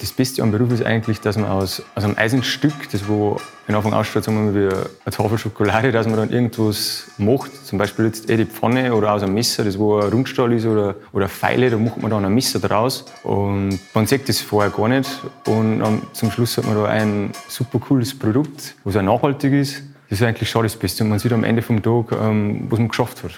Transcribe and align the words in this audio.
Das 0.00 0.12
Beste 0.12 0.42
am 0.42 0.50
Beruf 0.50 0.72
ist 0.72 0.82
eigentlich, 0.82 1.20
dass 1.20 1.36
man 1.36 1.50
aus, 1.50 1.82
aus 1.94 2.04
einem 2.04 2.16
Eisenstück, 2.16 2.88
das 2.90 3.06
wo 3.06 3.36
am 3.68 3.74
Anfang 3.74 3.92
ausschaut, 3.92 4.24
sagen 4.24 4.54
wir 4.54 4.70
wie 4.70 4.74
eine 4.74 5.14
Tafel 5.14 5.36
Schokolade, 5.36 5.92
dass 5.92 6.06
man 6.06 6.16
dann 6.16 6.30
irgendwas 6.30 7.04
macht. 7.18 7.66
Zum 7.66 7.78
Beispiel 7.78 8.06
jetzt 8.06 8.30
eh 8.30 8.38
die 8.38 8.46
Pfanne 8.46 8.94
oder 8.94 9.12
aus 9.12 9.22
einem 9.22 9.34
Messer, 9.34 9.62
das 9.62 9.78
wo 9.78 9.98
ein 9.98 10.08
Rundstahl 10.08 10.54
ist 10.54 10.64
oder, 10.64 10.94
oder 11.12 11.28
Pfeile, 11.28 11.68
da 11.68 11.76
macht 11.76 12.00
man 12.00 12.10
dann 12.10 12.24
ein 12.24 12.32
Messer 12.32 12.58
draus. 12.60 13.04
Und 13.24 13.78
man 13.92 14.06
sieht 14.06 14.26
das 14.26 14.40
vorher 14.40 14.70
gar 14.70 14.88
nicht. 14.88 15.10
Und 15.46 15.82
zum 16.14 16.30
Schluss 16.30 16.56
hat 16.56 16.64
man 16.64 16.76
da 16.76 16.86
ein 16.86 17.32
super 17.48 17.78
cooles 17.78 18.18
Produkt, 18.18 18.74
was 18.84 18.96
auch 18.96 19.02
nachhaltig 19.02 19.52
ist. 19.52 19.82
Das 20.08 20.18
ist 20.18 20.26
eigentlich 20.26 20.48
schon 20.48 20.62
das 20.62 20.76
Beste. 20.76 21.04
Und 21.04 21.10
man 21.10 21.18
sieht 21.18 21.32
am 21.32 21.44
Ende 21.44 21.60
vom 21.60 21.82
Tag, 21.82 22.12
ähm, 22.12 22.66
was 22.70 22.78
man 22.78 22.88
geschafft 22.88 23.22
hat. 23.22 23.32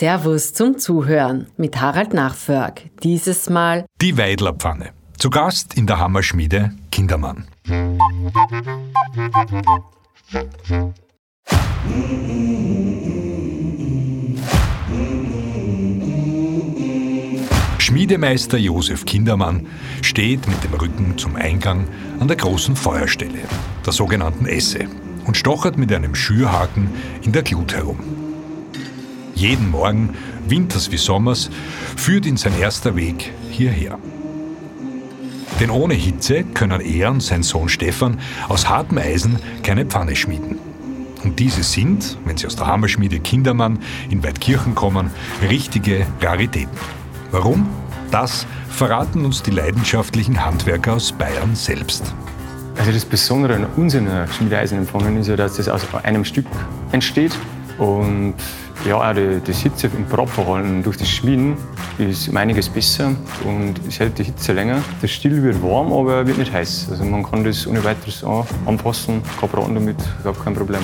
Servus 0.00 0.54
zum 0.54 0.78
Zuhören 0.78 1.48
mit 1.58 1.78
Harald 1.78 2.14
Nachförg. 2.14 2.88
Dieses 3.02 3.50
Mal 3.50 3.84
die 4.00 4.16
Weidlerpfanne. 4.16 4.92
Zu 5.18 5.28
Gast 5.28 5.74
in 5.74 5.86
der 5.86 5.98
Hammerschmiede 5.98 6.70
Kindermann. 6.90 7.46
Schmiedemeister 17.76 18.56
Josef 18.56 19.04
Kindermann 19.04 19.66
steht 20.00 20.48
mit 20.48 20.64
dem 20.64 20.72
Rücken 20.72 21.18
zum 21.18 21.36
Eingang 21.36 21.86
an 22.20 22.26
der 22.26 22.38
großen 22.38 22.74
Feuerstelle, 22.74 23.42
der 23.84 23.92
sogenannten 23.92 24.46
Esse, 24.46 24.86
und 25.26 25.36
stochert 25.36 25.76
mit 25.76 25.92
einem 25.92 26.14
Schürhaken 26.14 26.88
in 27.20 27.32
der 27.32 27.42
Glut 27.42 27.74
herum. 27.74 28.19
Jeden 29.40 29.70
Morgen, 29.70 30.10
winters 30.46 30.92
wie 30.92 30.98
sommers, 30.98 31.48
führt 31.96 32.26
ihn 32.26 32.36
sein 32.36 32.52
erster 32.60 32.94
Weg 32.94 33.32
hierher. 33.50 33.98
Denn 35.58 35.70
ohne 35.70 35.94
Hitze 35.94 36.44
können 36.44 36.82
er 36.82 37.10
und 37.10 37.22
sein 37.22 37.42
Sohn 37.42 37.70
Stefan 37.70 38.18
aus 38.50 38.68
hartem 38.68 38.98
Eisen 38.98 39.38
keine 39.62 39.86
Pfanne 39.86 40.14
schmieden. 40.14 40.58
Und 41.24 41.38
diese 41.38 41.62
sind, 41.62 42.18
wenn 42.26 42.36
sie 42.36 42.48
aus 42.48 42.56
der 42.56 42.66
Hammerschmiede 42.66 43.18
Kindermann 43.18 43.78
in 44.10 44.22
Weidkirchen 44.22 44.74
kommen, 44.74 45.10
richtige 45.48 46.06
Raritäten. 46.20 46.76
Warum? 47.30 47.66
Das 48.10 48.46
verraten 48.68 49.24
uns 49.24 49.42
die 49.42 49.52
leidenschaftlichen 49.52 50.44
Handwerker 50.44 50.92
aus 50.92 51.12
Bayern 51.12 51.54
selbst. 51.54 52.14
Also 52.76 52.92
das 52.92 53.06
Besondere 53.06 53.54
an 53.54 53.66
unserer 53.78 54.26
Schmiedeeisernen 54.26 54.86
Pfannen 54.86 55.16
ist 55.16 55.28
ja, 55.28 55.36
dass 55.36 55.56
das 55.56 55.70
aus 55.70 55.86
einem 56.02 56.26
Stück 56.26 56.44
entsteht 56.92 57.32
und 57.78 58.34
ja, 58.86 58.96
auch 58.96 59.14
die, 59.14 59.40
das 59.44 59.60
Hitze 59.60 59.88
im 59.88 60.06
Bratverhalten 60.06 60.82
durch 60.82 60.96
das 60.96 61.08
Schmieden 61.08 61.56
ist 61.98 62.28
um 62.28 62.36
einiges 62.36 62.68
besser 62.68 63.14
und 63.44 63.74
es 63.86 64.00
hält 64.00 64.18
die 64.18 64.24
Hitze 64.24 64.52
länger. 64.52 64.82
Das 65.02 65.10
Still 65.10 65.42
wird 65.42 65.62
warm, 65.62 65.92
aber 65.92 66.26
wird 66.26 66.38
nicht 66.38 66.52
heiß. 66.52 66.88
Also 66.90 67.04
man 67.04 67.22
kann 67.22 67.44
das 67.44 67.66
ohne 67.66 67.84
weiteres 67.84 68.24
anpassen, 68.66 69.22
kann 69.38 69.48
braten 69.50 69.74
damit, 69.74 69.96
überhaupt 70.20 70.44
kein 70.44 70.54
Problem. 70.54 70.80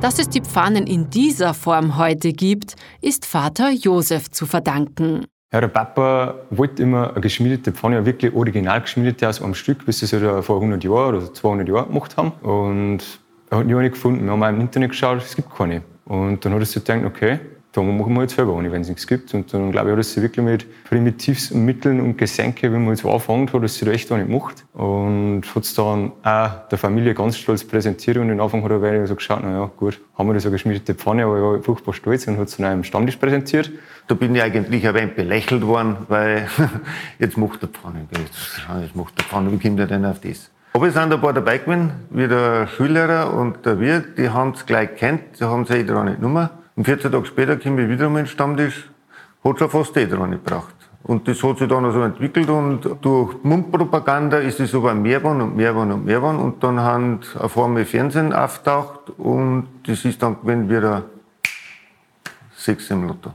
Dass 0.00 0.18
es 0.18 0.28
die 0.28 0.40
Pfannen 0.40 0.86
in 0.88 1.10
dieser 1.10 1.54
Form 1.54 1.96
heute 1.96 2.32
gibt, 2.32 2.74
ist 3.00 3.24
Vater 3.24 3.70
Josef 3.70 4.30
zu 4.30 4.46
verdanken. 4.46 5.26
Ja, 5.52 5.60
der 5.60 5.68
Papa 5.68 6.34
wollte 6.50 6.82
immer 6.82 7.12
eine 7.12 7.20
geschmiedete 7.20 7.72
Pfanne, 7.72 7.98
eine 7.98 8.06
wirklich 8.06 8.34
original 8.34 8.80
geschmiedete 8.80 9.28
aus 9.28 9.40
einem 9.40 9.54
Stück, 9.54 9.86
bis 9.86 10.00
sie 10.00 10.06
es 10.06 10.10
ja 10.12 10.42
vor 10.42 10.56
100 10.56 10.82
Jahren 10.82 11.14
oder 11.14 11.32
200 11.32 11.68
Jahren 11.68 11.88
gemacht 11.88 12.16
haben. 12.16 12.32
Und 12.42 13.00
er 13.50 13.58
hat 13.58 13.66
nie 13.66 13.74
eine 13.74 13.90
gefunden. 13.90 14.24
Wir 14.24 14.32
haben 14.32 14.42
auch 14.42 14.48
im 14.48 14.60
Internet 14.60 14.90
geschaut, 14.90 15.18
es 15.18 15.36
gibt 15.36 15.54
keine. 15.54 15.82
Und 16.04 16.44
dann 16.44 16.52
hat 16.52 16.60
er 16.60 16.66
sich 16.66 16.84
gedacht, 16.84 17.04
okay, 17.04 17.38
da 17.72 17.80
machen 17.80 18.12
wir 18.12 18.22
jetzt 18.22 18.36
selber 18.36 18.52
ohne, 18.52 18.70
wenn 18.70 18.82
es 18.82 18.88
nichts 18.88 19.06
gibt. 19.06 19.32
Und 19.32 19.52
dann 19.52 19.72
glaube 19.72 19.88
ich, 19.88 19.92
hat 19.92 19.98
er 19.98 20.04
sich 20.04 20.22
wirklich 20.22 20.44
mit 20.44 20.84
primitivsten 20.84 21.64
Mitteln 21.64 22.00
und 22.00 22.18
Gesenke, 22.18 22.70
wie 22.70 22.76
man 22.76 22.90
jetzt 22.90 23.04
anfängt, 23.04 23.52
hat 23.52 23.62
er 23.62 23.68
sich 23.68 23.84
da 23.84 23.90
echt 23.90 24.12
auch 24.12 24.18
nicht 24.18 24.28
gemacht. 24.28 24.64
Und 24.74 25.42
hat 25.54 25.62
es 25.62 25.74
dann 25.74 26.12
auch 26.22 26.68
der 26.70 26.78
Familie 26.78 27.14
ganz 27.14 27.38
stolz 27.38 27.64
präsentiert. 27.64 28.18
Und 28.18 28.30
am 28.30 28.40
Anfang 28.40 28.62
hat 28.62 28.70
er 28.70 29.06
so 29.06 29.14
geschaut, 29.14 29.42
naja, 29.42 29.70
gut, 29.76 30.00
haben 30.18 30.28
wir 30.28 30.34
da 30.34 30.40
so 30.40 30.50
geschmiedete 30.50 30.94
Pfanne, 30.94 31.24
aber 31.24 31.36
ich 31.36 31.42
war 31.42 31.62
furchtbar 31.62 31.94
stolz 31.94 32.26
und 32.26 32.38
hat 32.38 32.48
es 32.48 32.58
dann 32.58 32.66
auch 32.66 32.72
im 32.72 32.84
Stammtisch 32.84 33.16
präsentiert. 33.16 33.70
Da 34.06 34.14
bin 34.14 34.34
ich 34.34 34.42
eigentlich 34.42 34.86
ein 34.86 34.94
wenig 34.94 35.14
belächelt 35.14 35.66
worden, 35.66 35.96
weil 36.08 36.48
jetzt 37.18 37.38
macht 37.38 37.62
der 37.62 37.70
Pfanne, 37.70 38.06
jetzt 38.82 38.94
macht 38.94 39.16
der 39.16 39.24
Pfanne, 39.24 39.50
wie 39.50 39.58
kommt 39.58 39.80
er 39.80 39.86
denn 39.86 40.04
auf 40.04 40.20
das? 40.20 40.51
Aber 40.74 40.88
es 40.88 40.94
sind 40.94 41.12
ein 41.12 41.20
paar 41.20 41.34
dabei 41.34 41.58
gewesen, 41.58 41.92
wie 42.10 42.26
der 42.26 42.66
Schüllehrer 42.66 43.34
und 43.34 43.66
der 43.66 43.78
Wirt, 43.78 44.16
die 44.16 44.30
haben 44.30 44.52
es 44.52 44.64
gleich 44.64 44.90
gekannt, 44.90 45.22
die 45.38 45.44
haben 45.44 45.64
es 45.64 45.70
eh 45.70 45.84
dran 45.84 46.06
nicht 46.06 46.16
genommen. 46.16 46.48
Und 46.76 46.84
14 46.84 47.12
Tage 47.12 47.26
später 47.26 47.56
komme 47.56 47.82
ich 47.82 47.90
wieder 47.90 48.06
um 48.06 48.14
den 48.14 48.26
Stammtisch, 48.26 48.88
hat 49.44 49.58
schon 49.58 49.68
fast 49.68 49.94
eh 49.98 50.06
dran 50.06 50.30
gebracht. 50.30 50.74
Und 51.04 51.28
das 51.28 51.42
hat 51.42 51.58
sich 51.58 51.68
dann 51.68 51.82
so 51.82 51.88
also 51.88 52.02
entwickelt 52.02 52.48
und 52.48 52.88
durch 53.02 53.34
Mundpropaganda 53.42 54.38
ist 54.38 54.60
es 54.60 54.74
aber 54.74 54.94
mehr 54.94 55.18
geworden 55.18 55.42
und 55.42 55.56
mehr 55.56 55.72
geworden 55.72 55.92
und 55.92 56.06
mehr 56.06 56.16
geworden. 56.16 56.38
Und 56.38 56.62
dann 56.62 56.80
haben 56.80 57.20
auf 57.38 57.58
einmal 57.58 57.84
Fernsehen 57.84 58.32
auftaucht 58.32 59.10
und 59.18 59.66
das 59.86 60.04
ist 60.04 60.22
dann 60.22 60.40
gewesen 60.40 60.70
wieder 60.70 61.02
sechs 62.56 62.88
im 62.90 63.08
Lotto. 63.08 63.32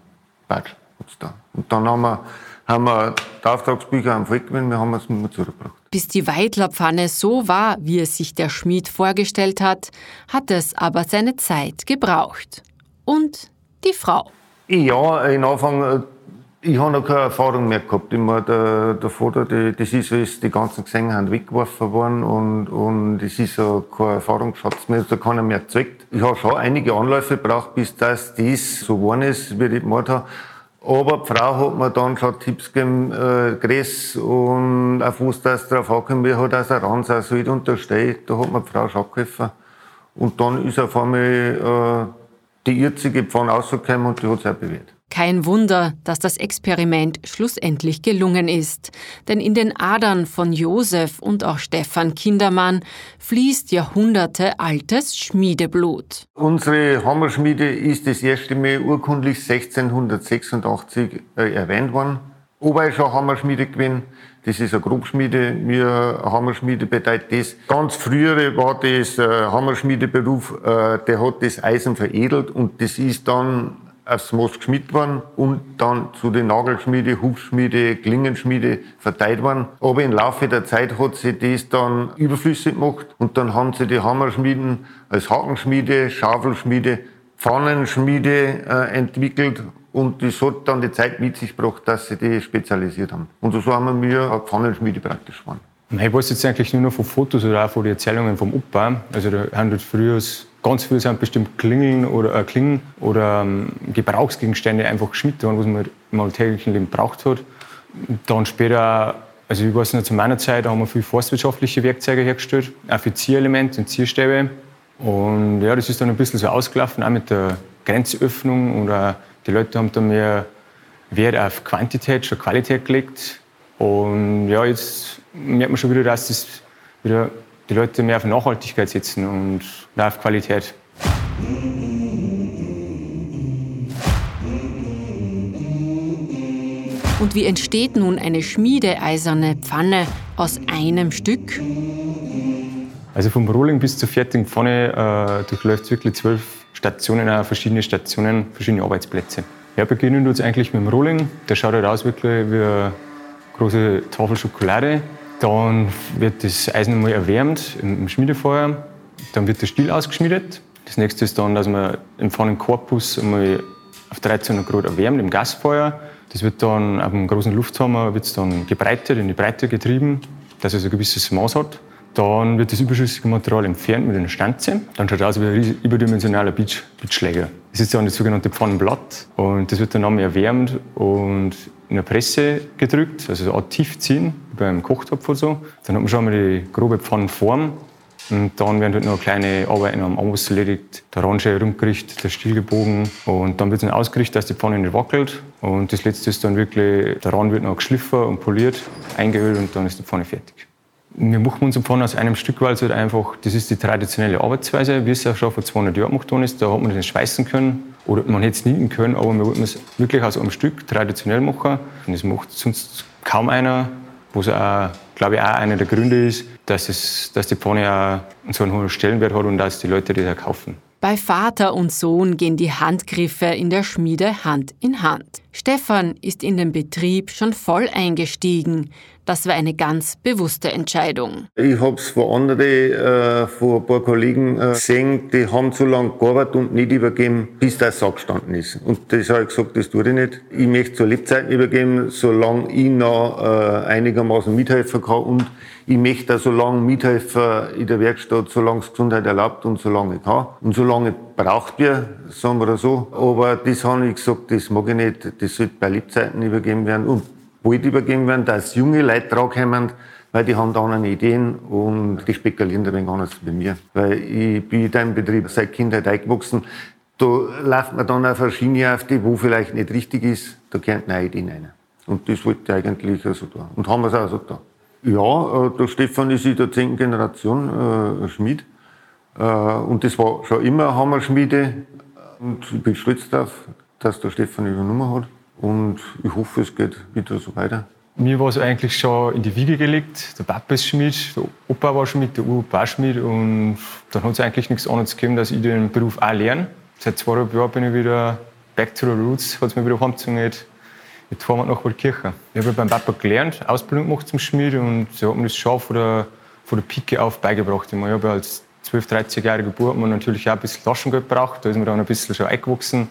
Batsch 0.47 0.73
hat's 0.99 1.17
da. 1.19 1.33
Und 1.53 1.71
dann 1.71 1.87
haben 1.87 2.01
wir 2.01 2.19
haben 2.67 2.83
wir 2.83 3.15
die 3.43 3.47
Auftragsbücher 3.47 4.13
am 4.13 4.25
Volk 4.25 4.47
gewinnen, 4.47 4.69
wir 4.69 4.77
haben 4.77 4.93
es 4.93 5.07
nicht 5.07 5.21
mehr 5.21 5.31
zurückgebracht. 5.31 5.73
Bis 5.89 6.07
die 6.07 6.27
Weidlerpfanne 6.27 7.07
so 7.07 7.47
war, 7.47 7.77
wie 7.79 7.99
es 7.99 8.17
sich 8.17 8.35
der 8.35 8.49
Schmied 8.49 8.89
vorgestellt 8.89 9.61
hat, 9.61 9.89
hat 10.31 10.51
es 10.51 10.75
aber 10.75 11.05
seine 11.05 11.37
Zeit 11.37 11.85
gebraucht. 11.85 12.63
Und 13.05 13.49
die 13.85 13.93
Frau. 13.93 14.29
Ja, 14.67 15.25
in 15.27 15.45
Anfang, 15.45 15.81
äh, 15.81 15.99
ich 16.59 16.77
habe 16.77 16.91
noch 16.91 17.05
keine 17.05 17.21
Erfahrung 17.21 17.69
mehr 17.69 17.79
gehabt. 17.79 18.11
Immer 18.11 18.41
der, 18.41 18.95
der 18.95 19.09
Vater, 19.09 19.45
die, 19.45 19.71
das 19.71 19.93
ist, 19.93 20.11
als 20.11 20.41
die 20.41 20.49
ganzen 20.49 20.83
Gesänge 20.83 21.13
haben 21.13 21.31
weggeworfen 21.31 21.93
worden 21.93 22.23
und, 22.23 22.67
und 22.67 23.21
es 23.21 23.39
ist 23.39 23.55
so 23.55 23.85
kein 23.95 24.15
Erfahrungsschatz 24.15 24.89
mehr, 24.89 25.05
da 25.07 25.15
keiner 25.15 25.43
mehr 25.43 25.59
gezeigt. 25.59 26.05
Ich 26.11 26.21
habe 26.21 26.35
schon 26.35 26.55
einige 26.55 26.93
Anläufe 26.93 27.37
gebraucht, 27.37 27.75
bis 27.75 27.95
das, 27.95 28.35
das 28.35 28.81
so 28.81 28.97
geworden 28.97 29.21
ist, 29.21 29.57
wie 29.57 29.65
ich 29.65 29.81
gemacht 29.81 30.09
habe. 30.09 30.25
Aber 30.87 31.17
die 31.17 31.33
Frau 31.33 31.57
hat 31.57 31.77
mir 31.77 31.89
dann 31.89 32.15
schon 32.15 32.39
Tipps 32.39 32.71
gegeben, 32.71 33.11
äh, 33.11 33.57
Gräs 33.59 34.15
und 34.15 35.03
auf 35.03 35.19
was 35.19 35.41
das 35.41 35.67
drauf 35.67 35.91
ankommt, 35.91 36.25
wie 36.25 36.33
hat 36.33 36.53
das 36.53 36.71
ein 36.71 36.81
Ranz 36.81 37.09
auch 37.09 37.21
sollte 37.21 37.51
untersteht. 37.51 38.29
Da 38.29 38.37
hat 38.37 38.53
mir 38.53 38.61
die 38.61 38.71
Frau 38.71 38.87
schon 38.87 39.05
geholfen. 39.11 39.49
Und 40.15 40.39
dann 40.39 40.65
ist 40.65 40.79
auf 40.79 40.95
einmal 40.95 42.07
äh, 42.09 42.13
die 42.65 42.79
jetzige 42.79 43.25
Pfanne 43.25 43.51
rausgekommen 43.51 44.07
und 44.07 44.23
die 44.23 44.27
hat 44.27 44.39
sich 44.39 44.49
auch 44.49 44.55
bewährt. 44.55 44.96
Kein 45.17 45.47
Wunder, 45.47 45.93
dass 46.03 46.19
das 46.19 46.37
Experiment 46.37 47.21
schlussendlich 47.23 48.03
gelungen 48.03 48.47
ist. 48.47 48.91
Denn 49.27 49.41
in 49.41 49.55
den 49.55 49.75
Adern 49.75 50.27
von 50.27 50.53
Josef 50.53 51.17
und 51.17 51.43
auch 51.43 51.57
Stefan 51.57 52.13
Kindermann 52.13 52.81
fließt 53.17 53.71
Jahrhunderte 53.71 54.59
altes 54.59 55.17
Schmiedeblut. 55.17 56.27
Unsere 56.35 57.03
Hammerschmiede 57.03 57.67
ist 57.67 58.05
das 58.05 58.21
erste 58.21 58.53
Mal 58.53 58.79
urkundlich 58.79 59.39
1686 59.49 61.23
äh, 61.35 61.51
erwähnt 61.51 61.93
worden. 61.93 62.19
Ist 62.59 62.77
eine 62.77 63.13
Hammerschmiede 63.13 63.65
gewesen. 63.65 64.03
Das 64.45 64.59
ist 64.59 64.75
eine 64.75 64.81
Grobschmiede. 64.81 65.57
Wir 65.65 66.21
Hammerschmiede 66.25 66.85
bedeutet 66.85 67.31
das. 67.31 67.55
Ganz 67.67 67.95
frühere 67.95 68.55
war 68.55 68.79
das 68.79 69.17
äh, 69.17 69.27
Hammerschmiedeberuf, 69.27 70.59
äh, 70.63 70.99
der 71.07 71.19
hat 71.19 71.41
das 71.41 71.63
Eisen 71.63 71.95
veredelt 71.95 72.51
und 72.51 72.79
das 72.79 72.99
ist 72.99 73.27
dann 73.27 73.77
aufs 74.07 74.31
Moos 74.31 74.57
geschmied 74.57 74.93
worden 74.93 75.21
und 75.35 75.61
dann 75.77 76.09
zu 76.19 76.29
den 76.29 76.47
Nagelschmiede, 76.47 77.21
Hufschmiede, 77.21 77.95
Klingenschmiede 77.97 78.79
verteilt 78.99 79.41
worden. 79.43 79.67
Aber 79.81 80.03
im 80.03 80.11
Laufe 80.11 80.47
der 80.47 80.65
Zeit 80.65 80.97
hat 80.97 81.15
sich 81.15 81.37
das 81.39 81.69
dann 81.69 82.11
überflüssig 82.15 82.73
gemacht 82.73 83.07
und 83.17 83.37
dann 83.37 83.53
haben 83.53 83.73
sie 83.73 83.87
die 83.87 83.99
Hammerschmieden 83.99 84.85
als 85.09 85.29
Hakenschmiede, 85.29 86.09
Schaufelschmiede, 86.09 86.99
Pfannenschmiede 87.37 88.65
äh, 88.67 88.97
entwickelt 88.97 89.61
und 89.93 90.21
das 90.21 90.41
hat 90.41 90.67
dann 90.67 90.81
die 90.81 90.91
Zeit 90.91 91.19
mit 91.19 91.37
sich 91.37 91.55
gebracht, 91.55 91.83
dass 91.85 92.07
sie 92.07 92.17
die 92.17 92.41
spezialisiert 92.41 93.11
haben. 93.11 93.27
Und 93.41 93.51
so 93.51 93.73
haben 93.73 94.01
wir 94.01 94.31
eine 94.31 94.39
Pfannenschmiede 94.41 94.99
praktisch 94.99 95.39
geworden. 95.41 95.59
Ich 95.89 96.13
weiß 96.13 96.29
jetzt 96.31 96.45
eigentlich 96.45 96.73
nur 96.73 96.83
noch 96.83 96.93
von 96.93 97.05
Fotos 97.05 97.45
oder 97.45 97.63
auch 97.63 97.69
von 97.69 97.83
den 97.83 97.93
Erzählungen 97.93 98.35
vom 98.35 98.53
Opa. 98.53 99.01
Also 99.13 99.31
da 99.31 99.45
haben 99.53 99.71
wir 99.71 99.79
früher 99.79 100.19
Ganz 100.63 100.83
viele 100.83 100.99
sind 100.99 101.19
bestimmt 101.19 101.57
Klingeln 101.57 102.05
oder, 102.05 102.35
äh, 102.35 102.43
Klingen 102.43 102.81
oder 102.99 103.41
ähm, 103.41 103.73
Gebrauchsgegenstände 103.93 104.85
einfach 104.85 105.11
geschmiert 105.11 105.41
worden, 105.43 105.59
was 105.59 105.65
man 105.65 105.85
im 106.11 106.19
alltäglichen 106.19 106.73
Leben 106.73 106.87
braucht 106.87 107.25
hat. 107.25 107.39
Dann 108.25 108.45
später, 108.45 109.15
also 109.47 109.65
ich 109.65 109.73
weiß 109.73 109.93
noch, 109.93 110.03
zu 110.03 110.13
meiner 110.13 110.37
Zeit 110.37 110.65
haben 110.65 110.79
wir 110.79 110.87
viel 110.87 111.03
forstwirtschaftliche 111.03 111.83
Werkzeuge 111.83 112.21
hergestellt, 112.21 112.71
auch 112.89 112.99
für 112.99 113.13
Zierelemente 113.13 113.81
und 113.81 113.87
Zierstäbe. 113.87 114.49
Und 114.99 115.61
ja, 115.61 115.75
das 115.75 115.89
ist 115.89 116.01
dann 116.01 116.09
ein 116.09 116.17
bisschen 116.17 116.39
so 116.39 116.47
ausgelaufen, 116.47 117.03
auch 117.03 117.09
mit 117.09 117.29
der 117.29 117.57
Grenzöffnung. 117.85 118.83
Oder 118.83 119.17
die 119.45 119.51
Leute 119.51 119.77
haben 119.77 119.91
da 119.91 120.01
mehr 120.01 120.45
Wert 121.11 121.37
auf 121.37 121.63
Quantität 121.63 122.25
statt 122.25 122.39
Qualität 122.39 122.85
gelegt. 122.85 123.39
Und 123.77 124.49
ja, 124.49 124.65
jetzt 124.65 125.21
merkt 125.33 125.71
man 125.71 125.77
schon 125.77 125.91
wieder, 125.91 126.03
dass 126.03 126.27
das 126.27 126.47
wieder 127.03 127.29
die 127.69 127.73
Leute 127.73 128.03
mehr 128.03 128.17
auf 128.17 128.25
Nachhaltigkeit 128.25 128.89
setzen 128.89 129.27
und 129.27 129.61
mehr 129.95 130.07
auf 130.07 130.19
Qualität. 130.19 130.73
Und 137.19 137.33
wie 137.33 137.45
entsteht 137.45 137.95
nun 137.95 138.19
eine 138.19 138.43
schmiedeeiserne 138.43 139.55
Pfanne 139.55 140.05
aus 140.35 140.59
einem 140.67 141.11
Stück? 141.11 141.59
Also 143.15 143.31
vom 143.31 143.47
Rolling 143.49 143.79
bis 143.79 143.97
zur 143.97 144.07
fertigen 144.07 144.45
Pfanne 144.45 144.93
äh, 145.43 145.49
durchläuft 145.49 145.85
es 145.85 145.91
wirklich 145.91 146.13
zwölf 146.13 146.41
Stationen, 146.73 147.27
auch 147.27 147.43
verschiedene 147.43 147.81
Stationen, 147.81 148.45
verschiedene 148.53 148.83
Arbeitsplätze. 148.83 149.43
Ja, 149.75 149.85
beginnen 149.85 150.25
es 150.27 150.39
eigentlich 150.39 150.73
mit 150.73 150.83
dem 150.83 150.87
Rolling. 150.87 151.27
Der 151.49 151.55
schaut 151.55 151.73
halt 151.73 151.85
aus 151.85 152.05
wirklich 152.05 152.51
wie 152.51 152.55
eine 152.55 152.91
große 153.57 154.03
Tafel 154.11 154.37
Schokolade. 154.37 155.01
Dann 155.39 155.89
wird 156.17 156.43
das 156.43 156.73
Eisen 156.73 156.93
einmal 156.93 157.11
erwärmt 157.11 157.77
im 157.81 158.09
Schmiedefeuer. 158.09 158.87
Dann 159.33 159.47
wird 159.47 159.61
der 159.61 159.67
Stiel 159.67 159.91
ausgeschmiedet. 159.91 160.61
Das 160.85 160.97
nächste 160.97 161.25
ist 161.25 161.37
dann, 161.37 161.53
dass 161.53 161.67
man 161.67 161.97
den 162.19 162.31
Pfannenkorpus 162.31 163.19
einmal 163.19 163.61
auf 164.09 164.17
1300 164.17 164.65
Grad 164.65 164.85
erwärmt 164.85 165.19
im 165.19 165.29
Gasfeuer. 165.29 165.99
Das 166.31 166.43
wird 166.43 166.63
dann 166.63 167.01
auf 167.01 167.13
einem 167.13 167.27
großen 167.27 167.53
Lufthammer 167.53 168.13
wird's 168.13 168.33
dann 168.33 168.67
gebreitet, 168.67 169.17
in 169.17 169.27
die 169.27 169.33
Breite 169.33 169.67
getrieben, 169.67 170.21
dass 170.61 170.73
es 170.73 170.83
ein 170.83 170.89
gewisses 170.89 171.31
Maß 171.31 171.55
hat. 171.55 171.79
Dann 172.13 172.57
wird 172.57 172.71
das 172.71 172.79
überschüssige 172.79 173.27
Material 173.27 173.65
entfernt 173.65 174.07
mit 174.07 174.15
einer 174.15 174.27
Stanze. 174.27 174.81
Dann 174.95 175.07
schaut 175.07 175.21
es 175.21 175.25
aus 175.25 175.41
wie 175.41 175.45
ein 175.45 175.77
überdimensionaler 175.83 176.51
Beach, 176.51 176.81
Beachschläger. 176.99 177.49
Das 177.71 177.81
ist 177.81 177.93
dann 177.93 178.05
das 178.05 178.15
sogenannte 178.15 178.49
Pfannenblatt. 178.49 179.27
Und 179.35 179.71
das 179.71 179.79
wird 179.79 179.93
dann 179.93 180.03
einmal 180.03 180.23
erwärmt 180.23 180.79
und 180.95 181.55
in 181.89 181.95
eine 181.95 182.03
Presse 182.03 182.61
gedrückt, 182.77 183.25
also 183.29 183.45
so 183.45 183.53
Art 183.53 183.69
Tiefziehen, 183.69 184.33
beim 184.57 184.83
Kochtopf 184.83 185.27
oder 185.29 185.37
so. 185.37 185.47
Dann 185.85 185.95
hat 185.95 186.01
man 186.01 186.07
schon 186.07 186.25
mal 186.25 186.31
die 186.31 186.65
grobe 186.71 186.97
Pfannenform. 186.97 187.73
Und 188.29 188.51
dann 188.57 188.81
werden 188.81 188.93
halt 188.93 189.05
noch 189.05 189.21
kleine 189.21 189.67
Arbeiten 189.69 190.01
am 190.01 190.19
Amboss 190.19 190.49
erledigt, 190.49 191.03
der 191.15 191.23
Orange 191.23 191.57
rumgerichtet, 191.61 192.21
der 192.21 192.27
Stiel 192.27 192.55
gebogen 192.55 193.09
und 193.25 193.61
dann 193.61 193.71
wird 193.71 193.83
es 193.83 193.89
ausgerichtet, 193.89 194.35
dass 194.35 194.45
die 194.47 194.53
Pfanne 194.53 194.79
nicht 194.79 194.91
wackelt. 194.91 195.41
Und 195.61 195.93
das 195.93 196.03
letzte 196.03 196.29
ist 196.29 196.43
dann 196.43 196.57
wirklich, 196.57 197.19
der 197.21 197.31
Rand 197.31 197.53
wird 197.53 197.63
noch 197.63 197.77
geschliffen 197.77 198.21
und 198.23 198.41
poliert, 198.41 198.81
eingeölt 199.15 199.57
und 199.57 199.73
dann 199.73 199.85
ist 199.85 199.99
die 199.99 200.03
Pfanne 200.03 200.25
fertig. 200.25 200.66
Wir 201.19 201.39
machen 201.39 201.63
unsere 201.63 201.83
Pfanne 201.83 202.03
aus 202.03 202.15
einem 202.15 202.35
Stück, 202.35 202.61
weil 202.61 202.75
es 202.75 202.83
halt 202.83 202.91
einfach, 202.91 203.37
das 203.41 203.55
ist 203.55 203.71
die 203.71 203.75
traditionelle 203.75 204.39
Arbeitsweise, 204.39 205.03
wie 205.03 205.09
es 205.09 205.25
auch 205.25 205.35
schon 205.35 205.51
vor 205.51 205.63
200 205.63 205.97
Jahren 205.97 206.11
gemacht 206.11 206.31
worden 206.31 206.43
ist. 206.43 206.61
Da 206.61 206.71
hat 206.71 206.79
man 206.79 206.93
das 206.93 207.07
schweißen 207.07 207.43
können 207.43 207.95
oder 208.05 208.21
man 208.27 208.43
hätte 208.43 208.59
es 208.59 208.65
nieten 208.65 208.87
können, 208.87 209.15
aber 209.15 209.33
wir 209.33 209.47
wollten 209.47 209.63
es 209.63 209.79
wirklich 209.97 210.21
aus 210.21 210.37
einem 210.37 210.51
Stück 210.51 210.85
traditionell 210.85 211.41
machen. 211.41 211.79
Und 212.05 212.13
das 212.13 212.23
macht 212.23 212.51
sonst 212.51 213.03
kaum 213.23 213.49
einer, 213.49 213.89
was 214.35 214.47
auch, 214.47 214.89
glaube 215.15 215.35
ich, 215.35 215.41
auch 215.41 215.55
einer 215.55 215.75
der 215.75 215.87
Gründe 215.87 216.27
ist, 216.27 216.45
dass, 216.67 216.87
es, 216.87 217.31
dass 217.33 217.47
die 217.47 217.55
Pfanne 217.55 218.21
auch 218.47 218.53
so 218.53 218.63
einen 218.63 218.73
hohen 218.73 218.87
Stellenwert 218.87 219.33
hat 219.33 219.43
und 219.43 219.57
dass 219.57 219.79
die 219.79 219.87
Leute 219.87 220.13
das 220.13 220.37
auch 220.37 220.39
kaufen. 220.39 220.77
Bei 221.01 221.17
Vater 221.17 221.73
und 221.73 221.91
Sohn 221.91 222.37
gehen 222.37 222.57
die 222.57 222.71
Handgriffe 222.71 223.45
in 223.45 223.71
der 223.71 223.81
Schmiede 223.81 224.43
Hand 224.43 224.75
in 224.81 225.01
Hand. 225.01 225.41
Stefan 225.59 226.13
ist 226.21 226.43
in 226.43 226.55
den 226.55 226.71
Betrieb 226.71 227.31
schon 227.31 227.51
voll 227.51 227.89
eingestiegen. 227.91 228.91
Das 229.25 229.47
war 229.47 229.55
eine 229.55 229.73
ganz 229.73 230.15
bewusste 230.15 230.71
Entscheidung. 230.71 231.47
Ich 231.55 231.79
habe 231.79 231.95
es 231.95 232.09
von 232.09 232.43
anderen, 232.43 232.59
äh, 232.61 233.47
von 233.47 233.77
ein 233.77 233.85
paar 233.87 234.01
Kollegen 234.01 234.57
äh, 234.57 234.67
gesehen, 234.67 235.31
die 235.33 235.47
haben 235.47 235.71
so 235.71 235.83
lange 235.85 236.11
gearbeitet 236.11 236.55
und 236.57 236.75
nicht 236.75 236.91
übergeben, 236.91 237.47
bis 237.59 237.79
der 237.79 237.91
Sack 237.91 238.17
gestanden 238.17 238.53
ist. 238.53 238.79
Und 238.85 239.11
das 239.11 239.31
habe 239.31 239.41
ich 239.41 239.47
gesagt, 239.47 239.75
das 239.75 239.89
tue 239.89 240.07
ich 240.07 240.13
nicht. 240.13 240.41
Ich 240.51 240.67
möchte 240.67 240.93
zur 240.93 241.07
Lebzeiten 241.07 241.51
übergeben, 241.51 242.11
solange 242.11 242.71
ich 242.71 242.89
noch 242.89 243.41
äh, 243.41 243.87
einigermaßen 243.87 244.55
mithelfen 244.55 245.01
kann. 245.01 245.23
Und 245.23 245.45
ich 245.87 245.97
möchte 245.97 246.35
auch 246.35 246.39
so 246.39 246.51
lange 246.51 246.81
mithelfen 246.81 247.73
in 247.79 247.87
der 247.87 247.99
Werkstatt, 247.99 248.49
solange 248.49 248.81
es 248.81 248.91
Gesundheit 248.91 249.25
erlaubt 249.25 249.65
und 249.65 249.81
solange 249.81 250.17
ich 250.17 250.23
kann. 250.23 250.45
Und 250.61 250.75
solange 250.75 251.15
braucht 251.37 251.79
wir, 251.79 252.05
sagen 252.29 252.59
wir 252.59 252.75
so. 252.75 253.07
Aber 253.13 253.55
das 253.55 253.85
habe 253.85 254.07
ich 254.07 254.15
gesagt, 254.15 254.51
das 254.51 254.69
mag 254.69 254.89
ich 254.89 254.95
nicht. 254.95 255.41
Das 255.41 255.55
sollte 255.55 255.75
bei 255.79 255.87
Lebzeiten 255.87 256.41
übergeben 256.41 256.85
werden. 256.85 257.07
Und 257.07 257.23
bald 257.63 257.85
übergeben 257.85 258.27
werden, 258.27 258.43
dass 258.43 258.75
junge 258.75 259.01
Leute 259.01 259.27
drankommen, 259.27 259.91
weil 260.31 260.43
die 260.43 260.55
haben 260.55 260.73
da 260.73 260.83
andere 260.83 261.07
Ideen 261.07 261.55
und 261.55 262.27
die 262.27 262.33
spekulieren 262.33 262.83
da 262.83 262.91
wenig 262.91 263.07
anders 263.07 263.35
bei 263.35 263.51
mir. 263.51 263.77
Weil 263.93 264.13
ich 264.13 264.67
bin 264.67 264.85
in 264.85 264.91
deinem 264.91 265.13
Betrieb 265.13 265.49
seit 265.49 265.71
Kindheit 265.71 266.07
eingewachsen. 266.07 266.65
Da 267.17 267.25
läuft 267.63 267.93
man 267.93 268.05
dann 268.05 268.25
auf 268.25 268.41
eine 268.41 268.51
Schiene 268.51 268.93
auf, 268.93 269.05
die 269.05 269.23
wo 269.23 269.37
vielleicht 269.37 269.73
nicht 269.73 269.89
richtig 269.91 270.23
ist, 270.23 270.57
da 270.69 270.77
kommt 270.77 271.07
neue 271.07 271.25
Ideen 271.25 271.49
rein. 271.49 271.71
Und 272.05 272.27
das 272.29 272.45
wollte 272.45 272.77
ich 272.77 272.85
eigentlich 272.85 273.21
so 273.23 273.47
da. 273.47 273.69
Und 273.75 273.87
haben 273.87 274.01
wir 274.01 274.07
es 274.07 274.13
auch 274.13 274.29
so 274.29 274.37
da. 274.37 274.59
Ja, 275.03 275.65
äh, 275.65 275.77
der 275.77 275.87
Stefan 275.87 276.31
ist 276.31 276.45
in 276.45 276.55
der 276.55 276.71
zehnten 276.71 276.97
Generation 276.97 278.23
äh, 278.23 278.27
Schmied. 278.27 278.65
Äh, 279.37 279.43
und 279.43 280.03
das 280.03 280.17
war 280.17 280.43
schon 280.45 280.65
immer 280.65 280.89
eine 280.89 280.95
Hammerschmiede. 280.95 281.73
Und 282.39 282.65
ich 282.71 282.83
bin 282.83 282.95
stolz 282.95 283.29
darauf, 283.29 283.51
dass 283.99 284.19
der 284.19 284.29
Stefan 284.29 284.67
übernommen 284.67 285.15
hat. 285.15 285.27
Und 285.59 285.99
ich 286.23 286.35
hoffe, 286.35 286.61
es 286.61 286.75
geht 286.75 286.97
wieder 287.13 287.39
so 287.39 287.55
weiter. 287.55 287.85
Mir 288.15 288.39
war 288.39 288.47
es 288.47 288.57
eigentlich 288.57 288.97
schon 288.97 289.35
in 289.35 289.43
die 289.43 289.55
Wiege 289.55 289.77
gelegt. 289.77 290.39
Der 290.39 290.43
Papa 290.43 290.73
ist 290.73 290.87
Schmied, 290.87 291.35
der 291.35 291.43
Opa 291.67 291.93
war 291.93 292.05
Schmied, 292.05 292.35
der 292.35 292.45
Uropa 292.45 292.85
Schmied. 292.87 293.17
Und 293.17 293.77
dann 294.11 294.23
hat 294.23 294.31
es 294.31 294.39
eigentlich 294.39 294.69
nichts 294.69 294.87
anderes 294.87 295.15
gegeben, 295.15 295.35
dass 295.35 295.51
ich 295.51 295.61
den 295.61 295.91
Beruf 295.91 296.17
auch 296.19 296.33
lerne. 296.33 296.67
Seit 296.99 297.19
zweieinhalb 297.19 297.53
Jahren 297.53 297.71
bin 297.71 297.83
ich 297.83 297.93
wieder 297.93 298.39
back 298.75 298.95
to 298.95 299.05
the 299.05 299.11
roots, 299.11 299.61
hat 299.61 299.69
es 299.69 299.75
mir 299.75 299.85
wieder 299.85 299.99
heimgezogen. 299.99 300.37
Jetzt 300.39 301.43
fahren 301.43 301.57
wir 301.57 301.65
nach 301.65 301.83
Waldkirchen. 301.83 302.33
Ich 302.53 302.61
habe 302.61 302.73
beim 302.73 302.87
Papa 302.87 303.13
gelernt, 303.19 303.67
Ausbildung 303.67 304.07
gemacht 304.07 304.27
zum 304.27 304.39
Schmied 304.39 304.73
und 304.75 305.07
sie 305.13 305.27
hat 305.27 305.35
mir 305.35 305.43
das 305.43 305.55
schon 305.55 305.79
von 305.79 305.95
der, 305.95 306.27
von 306.65 306.79
der 306.79 306.85
Pike 306.87 307.21
auf 307.21 307.39
beigebracht. 307.39 307.91
Ich 307.91 307.99
habe 308.01 308.31
als 308.31 308.63
12-, 308.91 309.07
13-jähriger 309.09 309.71
Bub 309.71 309.97
natürlich 309.97 310.49
auch 310.49 310.53
ein 310.53 310.59
bisschen 310.59 310.83
Taschengeld 310.83 311.27
gebraucht. 311.27 311.63
Da 311.63 311.69
ist 311.69 311.77
mir 311.77 311.85
dann 311.85 311.99
ein 311.99 312.05
bisschen 312.05 312.35
schon 312.35 312.47
eingewachsen. 312.47 313.09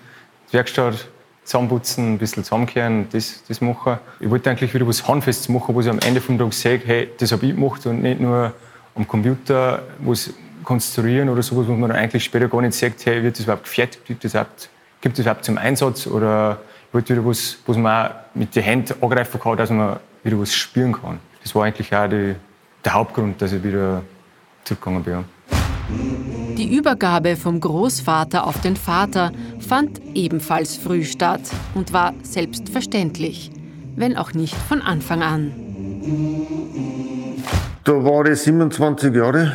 Die 0.50 0.54
Werkstatt 0.54 1.08
zusammenputzen, 1.46 2.14
ein 2.14 2.18
bisschen 2.18 2.44
zusammenkehren, 2.44 3.08
das, 3.10 3.42
das 3.46 3.60
machen. 3.60 3.98
Ich 4.20 4.28
wollte 4.28 4.50
eigentlich 4.50 4.74
wieder 4.74 4.86
was 4.86 5.06
Handfestes 5.06 5.48
machen, 5.48 5.74
wo 5.74 5.80
ich 5.80 5.88
am 5.88 6.00
Ende 6.00 6.20
vom 6.20 6.38
Tag 6.38 6.52
sage, 6.52 6.82
hey, 6.84 7.10
das 7.18 7.32
habe 7.32 7.46
ich 7.46 7.54
gemacht 7.54 7.86
und 7.86 8.02
nicht 8.02 8.20
nur 8.20 8.52
am 8.94 9.06
Computer 9.06 9.82
was 10.00 10.30
konstruieren 10.64 11.28
oder 11.28 11.42
sowas, 11.42 11.68
wo 11.68 11.72
man 11.72 11.90
dann 11.90 11.98
eigentlich 11.98 12.24
später 12.24 12.48
gar 12.48 12.60
nicht 12.60 12.74
sagt, 12.74 13.06
hey, 13.06 13.22
wird 13.22 13.36
das 13.36 13.44
überhaupt 13.44 13.64
gefertigt, 13.64 14.04
gibt 14.04 14.24
das 14.24 14.32
überhaupt, 14.32 14.68
überhaupt 15.18 15.44
zum 15.44 15.58
Einsatz 15.58 16.06
oder 16.06 16.58
ich 16.88 16.94
wollte 16.94 17.14
wieder 17.14 17.24
was, 17.24 17.58
was 17.66 17.76
man 17.76 18.06
auch 18.06 18.14
mit 18.34 18.54
den 18.56 18.62
Händen 18.64 18.94
angreifen 19.00 19.40
kann, 19.40 19.56
dass 19.56 19.70
man 19.70 19.98
wieder 20.24 20.40
was 20.40 20.54
spüren 20.54 20.92
kann. 20.92 21.20
Das 21.42 21.54
war 21.54 21.64
eigentlich 21.64 21.94
auch 21.94 22.08
die, 22.08 22.34
der 22.84 22.92
Hauptgrund, 22.92 23.40
dass 23.40 23.52
ich 23.52 23.62
wieder 23.62 24.02
zurückgegangen 24.64 25.04
bin. 25.04 25.35
Die 25.88 26.74
Übergabe 26.74 27.36
vom 27.36 27.60
Großvater 27.60 28.46
auf 28.46 28.60
den 28.60 28.76
Vater 28.76 29.32
fand 29.60 30.00
ebenfalls 30.14 30.76
früh 30.76 31.04
statt 31.04 31.42
und 31.74 31.92
war 31.92 32.14
selbstverständlich, 32.22 33.50
wenn 33.94 34.16
auch 34.16 34.32
nicht 34.32 34.54
von 34.54 34.82
Anfang 34.82 35.22
an. 35.22 35.52
Da 37.84 37.92
war 37.92 38.26
ich 38.26 38.40
27 38.40 39.14
Jahre, 39.14 39.52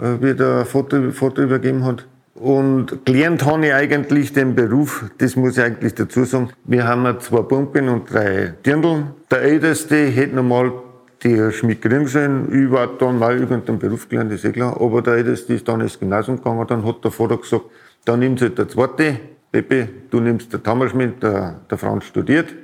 äh, 0.00 0.20
wie 0.20 0.34
der 0.34 0.64
Vater, 0.64 1.10
Vater 1.12 1.42
übergeben 1.42 1.84
hat. 1.84 2.06
Und 2.34 3.04
gelernt 3.04 3.44
habe 3.46 3.66
ich 3.66 3.74
eigentlich 3.74 4.32
den 4.32 4.54
Beruf, 4.54 5.04
das 5.18 5.34
muss 5.36 5.56
ich 5.56 5.64
eigentlich 5.64 5.94
dazu 5.94 6.24
sagen. 6.24 6.50
Wir 6.64 6.86
haben 6.86 7.18
zwei 7.20 7.42
Pumpen 7.42 7.88
und 7.88 8.12
drei 8.12 8.54
Dirndl. 8.66 9.04
Der 9.30 9.42
Älteste 9.42 9.96
hätte 10.06 10.34
normal 10.34 10.72
die 11.24 11.52
Schmied 11.52 11.80
Grimsen, 11.80 12.48
ich 12.52 12.70
war 12.70 12.86
dann 12.98 13.18
mal 13.18 13.38
irgendeinen 13.38 13.78
Beruf 13.78 14.08
gelernt, 14.08 14.30
ist 14.32 14.44
eh 14.44 14.52
klar. 14.52 14.78
Aber 14.80 15.00
der 15.00 15.14
Älteste 15.14 15.54
ist 15.54 15.66
dann 15.66 15.80
ins 15.80 15.98
Gymnasium 15.98 16.36
gegangen, 16.36 16.66
dann 16.68 16.84
hat 16.84 17.02
der 17.02 17.10
Vater 17.10 17.38
gesagt, 17.38 17.64
dann 18.04 18.20
nimmst 18.20 18.42
du 18.42 18.46
halt 18.46 18.58
der 18.58 18.68
zweite, 18.68 19.20
Pepe, 19.50 19.88
du 20.10 20.20
nimmst 20.20 20.52
den 20.52 20.60
Hammerschmied, 20.64 21.22
der, 21.22 21.60
der 21.70 21.78
Franz 21.78 22.04
studiert. 22.04 22.54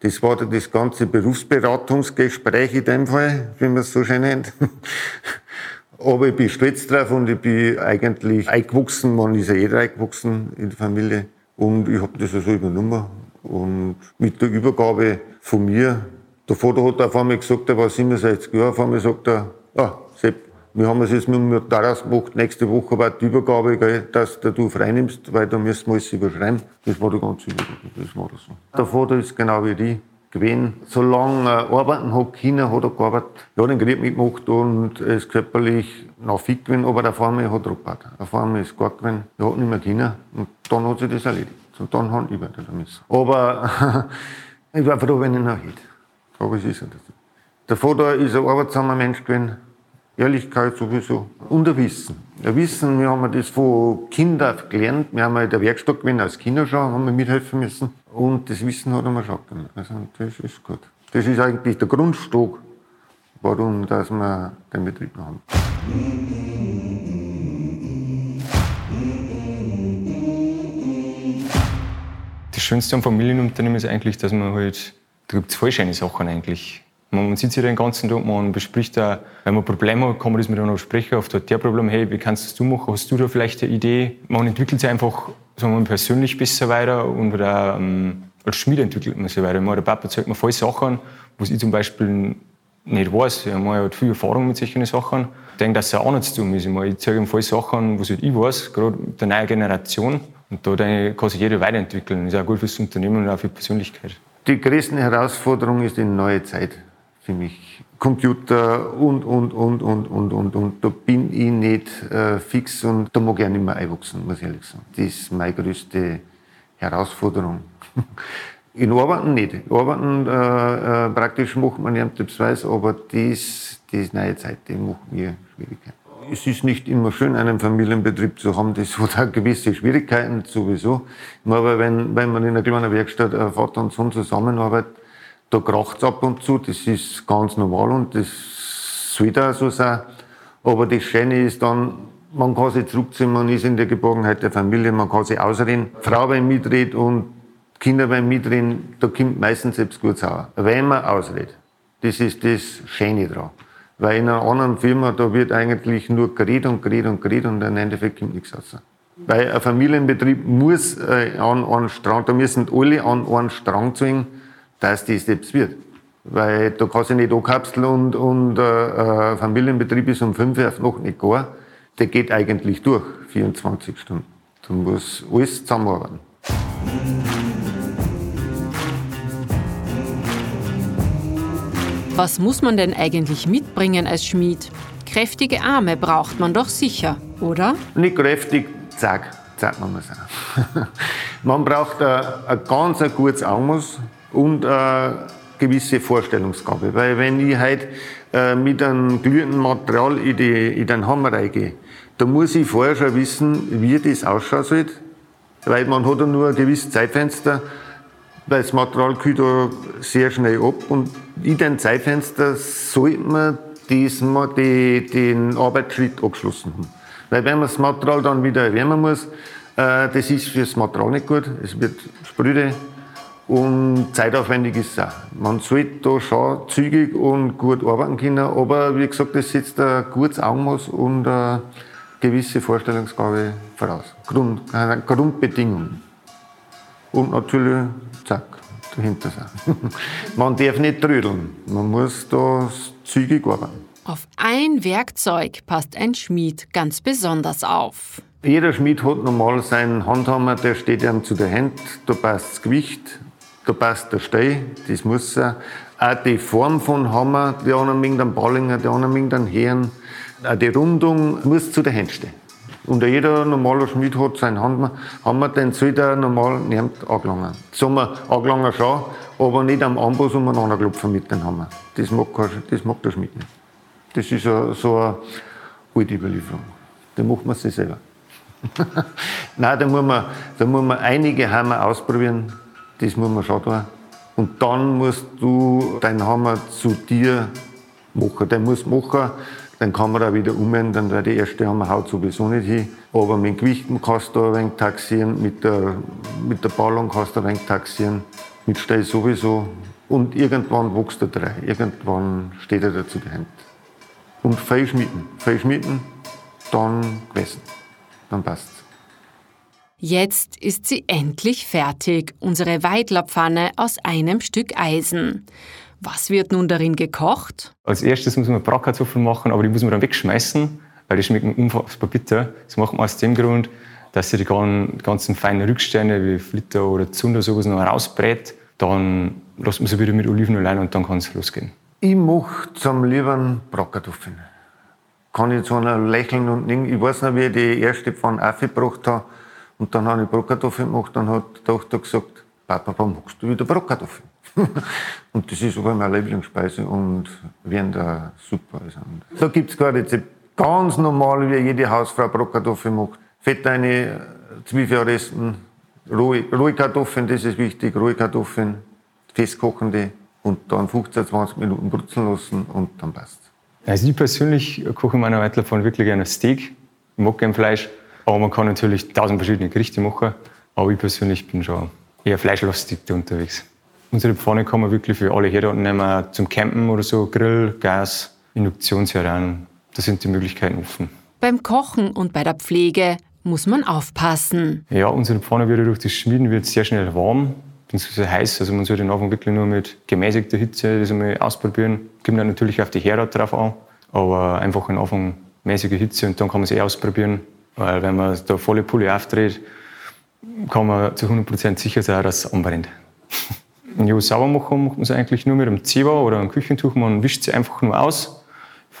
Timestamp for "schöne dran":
152.86-153.50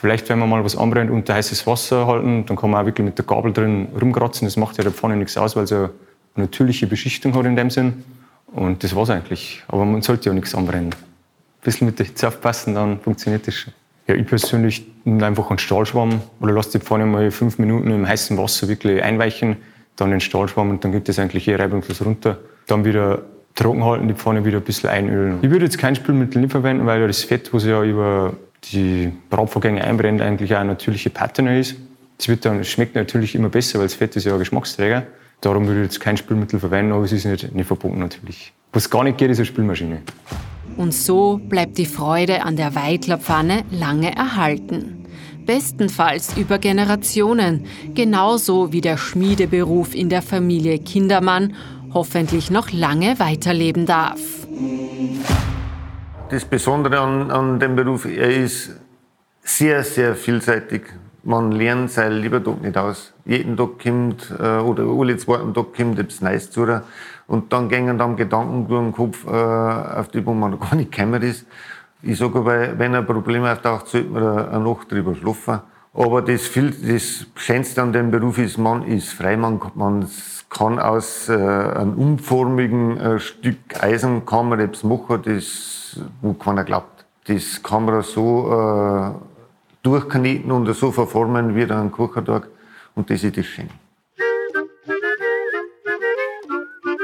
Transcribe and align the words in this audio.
Vielleicht, 0.02 0.28
wenn 0.30 0.40
man 0.40 0.48
mal 0.48 0.64
was 0.64 0.76
anbrennt, 0.76 1.12
unter 1.12 1.34
heißes 1.34 1.64
Wasser 1.64 2.08
halten, 2.08 2.44
dann 2.46 2.56
kann 2.56 2.70
man 2.70 2.80
auch 2.82 2.86
wirklich 2.86 3.04
mit 3.04 3.18
der 3.18 3.24
Gabel 3.24 3.52
drin 3.52 3.86
rumkratzen. 4.00 4.48
Das 4.48 4.56
macht 4.56 4.76
ja 4.76 4.82
der 4.82 4.92
Pfanne 4.92 5.14
nichts 5.14 5.36
aus, 5.36 5.54
weil 5.54 5.62
es 5.62 5.72
eine 5.72 5.90
natürliche 6.34 6.88
Beschichtung 6.88 7.32
hat 7.36 7.46
in 7.46 7.54
dem 7.54 7.70
Sinn. 7.70 8.02
Und 8.46 8.82
das 8.82 8.96
war's 8.96 9.10
eigentlich. 9.10 9.62
Aber 9.68 9.84
man 9.84 10.02
sollte 10.02 10.30
ja 10.30 10.34
nichts 10.34 10.56
anbrennen. 10.56 10.88
Ein 10.88 11.62
bisschen 11.62 11.86
mit 11.86 12.00
der 12.00 12.06
Hitze 12.06 12.26
aufpassen, 12.26 12.74
dann 12.74 12.98
funktioniert 12.98 13.46
das 13.46 13.54
schon. 13.54 13.72
Ja, 14.08 14.16
ich 14.16 14.26
persönlich 14.26 14.84
nehme 15.04 15.24
einfach 15.24 15.50
einen 15.50 15.60
Stahlschwamm 15.60 16.20
oder 16.40 16.52
lasse 16.52 16.80
die 16.80 16.84
Pfanne 16.84 17.06
mal 17.06 17.30
fünf 17.30 17.60
Minuten 17.60 17.92
im 17.92 18.08
heißen 18.08 18.36
Wasser 18.36 18.66
wirklich 18.66 19.04
einweichen, 19.04 19.58
dann 20.02 20.10
den 20.10 20.20
Stahlschwamm 20.20 20.70
und 20.70 20.84
dann 20.84 20.92
geht 20.92 21.08
das 21.08 21.18
eigentlich 21.18 21.48
eh 21.48 21.54
reibungslos 21.54 22.04
runter. 22.04 22.38
Dann 22.66 22.84
wieder 22.84 23.22
trocken 23.54 23.84
halten, 23.84 24.08
die 24.08 24.14
Pfanne 24.14 24.44
wieder 24.44 24.58
ein 24.58 24.64
bisschen 24.64 24.90
einölen. 24.90 25.38
Ich 25.42 25.50
würde 25.50 25.64
jetzt 25.64 25.78
kein 25.78 25.94
Spülmittel 25.94 26.40
nicht 26.40 26.50
verwenden, 26.50 26.86
weil 26.86 27.06
das 27.06 27.24
Fett, 27.24 27.52
was 27.52 27.64
ja 27.64 27.82
über 27.82 28.34
die 28.72 29.12
Bratvorgänge 29.30 29.82
einbrennt, 29.82 30.20
eigentlich 30.20 30.54
auch 30.54 30.60
eine 30.60 30.70
natürliche 30.70 31.10
Patina 31.10 31.56
ist. 31.56 31.76
Es 32.18 32.28
wird 32.28 32.44
dann, 32.44 32.64
schmeckt 32.64 32.94
natürlich 32.94 33.34
immer 33.34 33.48
besser, 33.48 33.78
weil 33.78 33.86
das 33.86 33.94
Fett 33.94 34.16
ist 34.16 34.24
ja 34.24 34.32
ein 34.32 34.38
Geschmacksträger. 34.38 35.04
Darum 35.40 35.66
würde 35.66 35.80
ich 35.80 35.86
jetzt 35.86 36.00
kein 36.00 36.16
Spülmittel 36.16 36.60
verwenden, 36.60 36.92
aber 36.92 37.04
es 37.04 37.12
ist 37.12 37.24
nicht, 37.24 37.52
nicht 37.54 37.66
verboten 37.66 37.98
natürlich. 37.98 38.52
Was 38.72 38.88
gar 38.88 39.02
nicht 39.02 39.18
geht, 39.18 39.30
ist 39.30 39.38
eine 39.38 39.46
Spülmaschine. 39.46 40.02
Und 40.76 40.94
so 40.94 41.40
bleibt 41.42 41.76
die 41.78 41.86
Freude 41.86 42.42
an 42.42 42.56
der 42.56 42.74
Weitlerpfanne 42.74 43.64
lange 43.70 44.14
erhalten. 44.14 45.01
Bestenfalls 45.44 46.36
über 46.36 46.58
Generationen, 46.58 47.66
genauso 47.94 48.72
wie 48.72 48.80
der 48.80 48.96
Schmiedeberuf 48.96 49.94
in 49.94 50.08
der 50.08 50.22
Familie 50.22 50.78
Kindermann 50.78 51.54
hoffentlich 51.92 52.50
noch 52.50 52.72
lange 52.72 53.18
weiterleben 53.18 53.86
darf 53.86 54.20
das 56.32 56.46
Besondere 56.46 56.98
an, 56.98 57.30
an 57.30 57.60
dem 57.60 57.76
Beruf, 57.76 58.06
er 58.06 58.34
ist 58.34 58.70
sehr, 59.42 59.84
sehr 59.84 60.14
vielseitig. 60.14 60.84
Man 61.24 61.52
lernt 61.52 61.90
sein 61.90 62.12
lieber 62.12 62.42
Tag 62.42 62.62
nicht 62.62 62.76
aus. 62.76 63.12
Jeden 63.26 63.54
Tag 63.56 63.78
kommt, 63.82 64.32
äh, 64.40 64.58
oder 64.58 64.84
alle 64.84 65.16
zweiten 65.18 65.52
Tag 65.52 65.74
kommt 65.76 65.98
etwas 65.98 66.22
Neues 66.22 66.50
zu. 66.50 66.66
Und 67.26 67.52
dann 67.52 67.68
gehen 67.68 67.98
dann 67.98 68.16
Gedanken 68.16 68.66
durch 68.66 68.82
den 68.82 68.92
Kopf, 68.92 69.26
äh, 69.26 69.30
auf 69.30 70.08
die, 70.08 70.22
man 70.22 70.52
noch 70.52 70.60
gar 70.60 70.74
nicht 70.74 70.90
gekommen 70.90 71.22
ist. 71.22 71.46
Ich 72.04 72.18
sage 72.18 72.40
aber, 72.40 72.78
wenn 72.78 72.94
ein 72.96 73.06
Problem 73.06 73.44
auftaucht, 73.44 73.86
sollte 73.86 74.10
man 74.10 74.48
eine 74.48 74.64
Nacht 74.64 74.90
drüber 74.90 75.14
schlafen. 75.14 75.60
Aber 75.94 76.22
das, 76.22 76.42
viel, 76.42 76.70
das 76.70 77.26
Schönste 77.36 77.82
an 77.82 77.92
dem 77.92 78.10
Beruf 78.10 78.38
ist, 78.38 78.58
man 78.58 78.82
ist 78.82 79.10
frei, 79.12 79.36
man, 79.36 79.60
man 79.74 80.08
kann 80.50 80.78
aus 80.78 81.28
äh, 81.28 81.34
einem 81.34 81.94
umformigen 81.94 82.98
äh, 82.98 83.18
Stück 83.20 83.56
Eisen 83.80 84.26
kann 84.26 84.48
man 84.48 84.60
etwas 84.60 84.84
machen, 84.84 85.20
das 85.24 86.00
wo 86.20 86.32
keiner 86.32 86.64
glaubt. 86.64 87.04
Das 87.26 87.62
kann 87.62 87.84
man 87.84 88.02
so 88.02 88.50
äh, 88.50 89.10
durchkneten 89.82 90.50
und 90.50 90.72
so 90.74 90.90
verformen 90.90 91.54
wie 91.54 91.70
ein 91.70 91.92
Kuchentorg. 91.92 92.48
Und 92.94 93.10
das 93.10 93.22
ist 93.22 93.36
das 93.36 93.46
Schöne. 93.46 93.68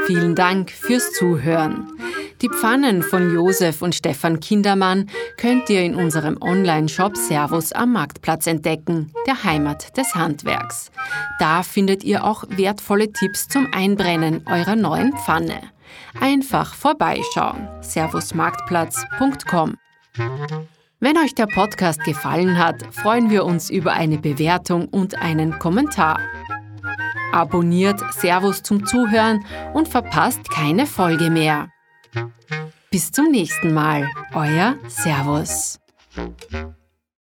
Vielen 0.06 0.34
Dank 0.34 0.70
fürs 0.70 1.12
Zuhören. 1.12 1.97
Die 2.40 2.48
Pfannen 2.48 3.02
von 3.02 3.34
Josef 3.34 3.82
und 3.82 3.96
Stefan 3.96 4.38
Kindermann 4.38 5.10
könnt 5.36 5.68
ihr 5.70 5.82
in 5.82 5.96
unserem 5.96 6.40
Online-Shop 6.40 7.16
Servus 7.16 7.72
am 7.72 7.92
Marktplatz 7.92 8.46
entdecken, 8.46 9.12
der 9.26 9.42
Heimat 9.42 9.96
des 9.96 10.14
Handwerks. 10.14 10.92
Da 11.40 11.64
findet 11.64 12.04
ihr 12.04 12.24
auch 12.24 12.44
wertvolle 12.48 13.12
Tipps 13.12 13.48
zum 13.48 13.66
Einbrennen 13.72 14.44
eurer 14.46 14.76
neuen 14.76 15.16
Pfanne. 15.16 15.60
Einfach 16.20 16.74
vorbeischauen. 16.74 17.68
servusmarktplatz.com. 17.80 19.76
Wenn 21.00 21.18
euch 21.18 21.34
der 21.34 21.46
Podcast 21.46 22.04
gefallen 22.04 22.56
hat, 22.58 22.94
freuen 22.94 23.30
wir 23.30 23.44
uns 23.44 23.68
über 23.68 23.94
eine 23.94 24.18
Bewertung 24.18 24.86
und 24.86 25.20
einen 25.20 25.58
Kommentar. 25.58 26.20
Abonniert 27.32 28.00
Servus 28.14 28.62
zum 28.62 28.86
Zuhören 28.86 29.44
und 29.74 29.88
verpasst 29.88 30.48
keine 30.50 30.86
Folge 30.86 31.30
mehr. 31.30 31.68
Bis 32.90 33.12
zum 33.12 33.30
nächsten 33.30 33.72
Mal, 33.74 34.08
euer 34.34 34.76
Servus. 34.88 35.78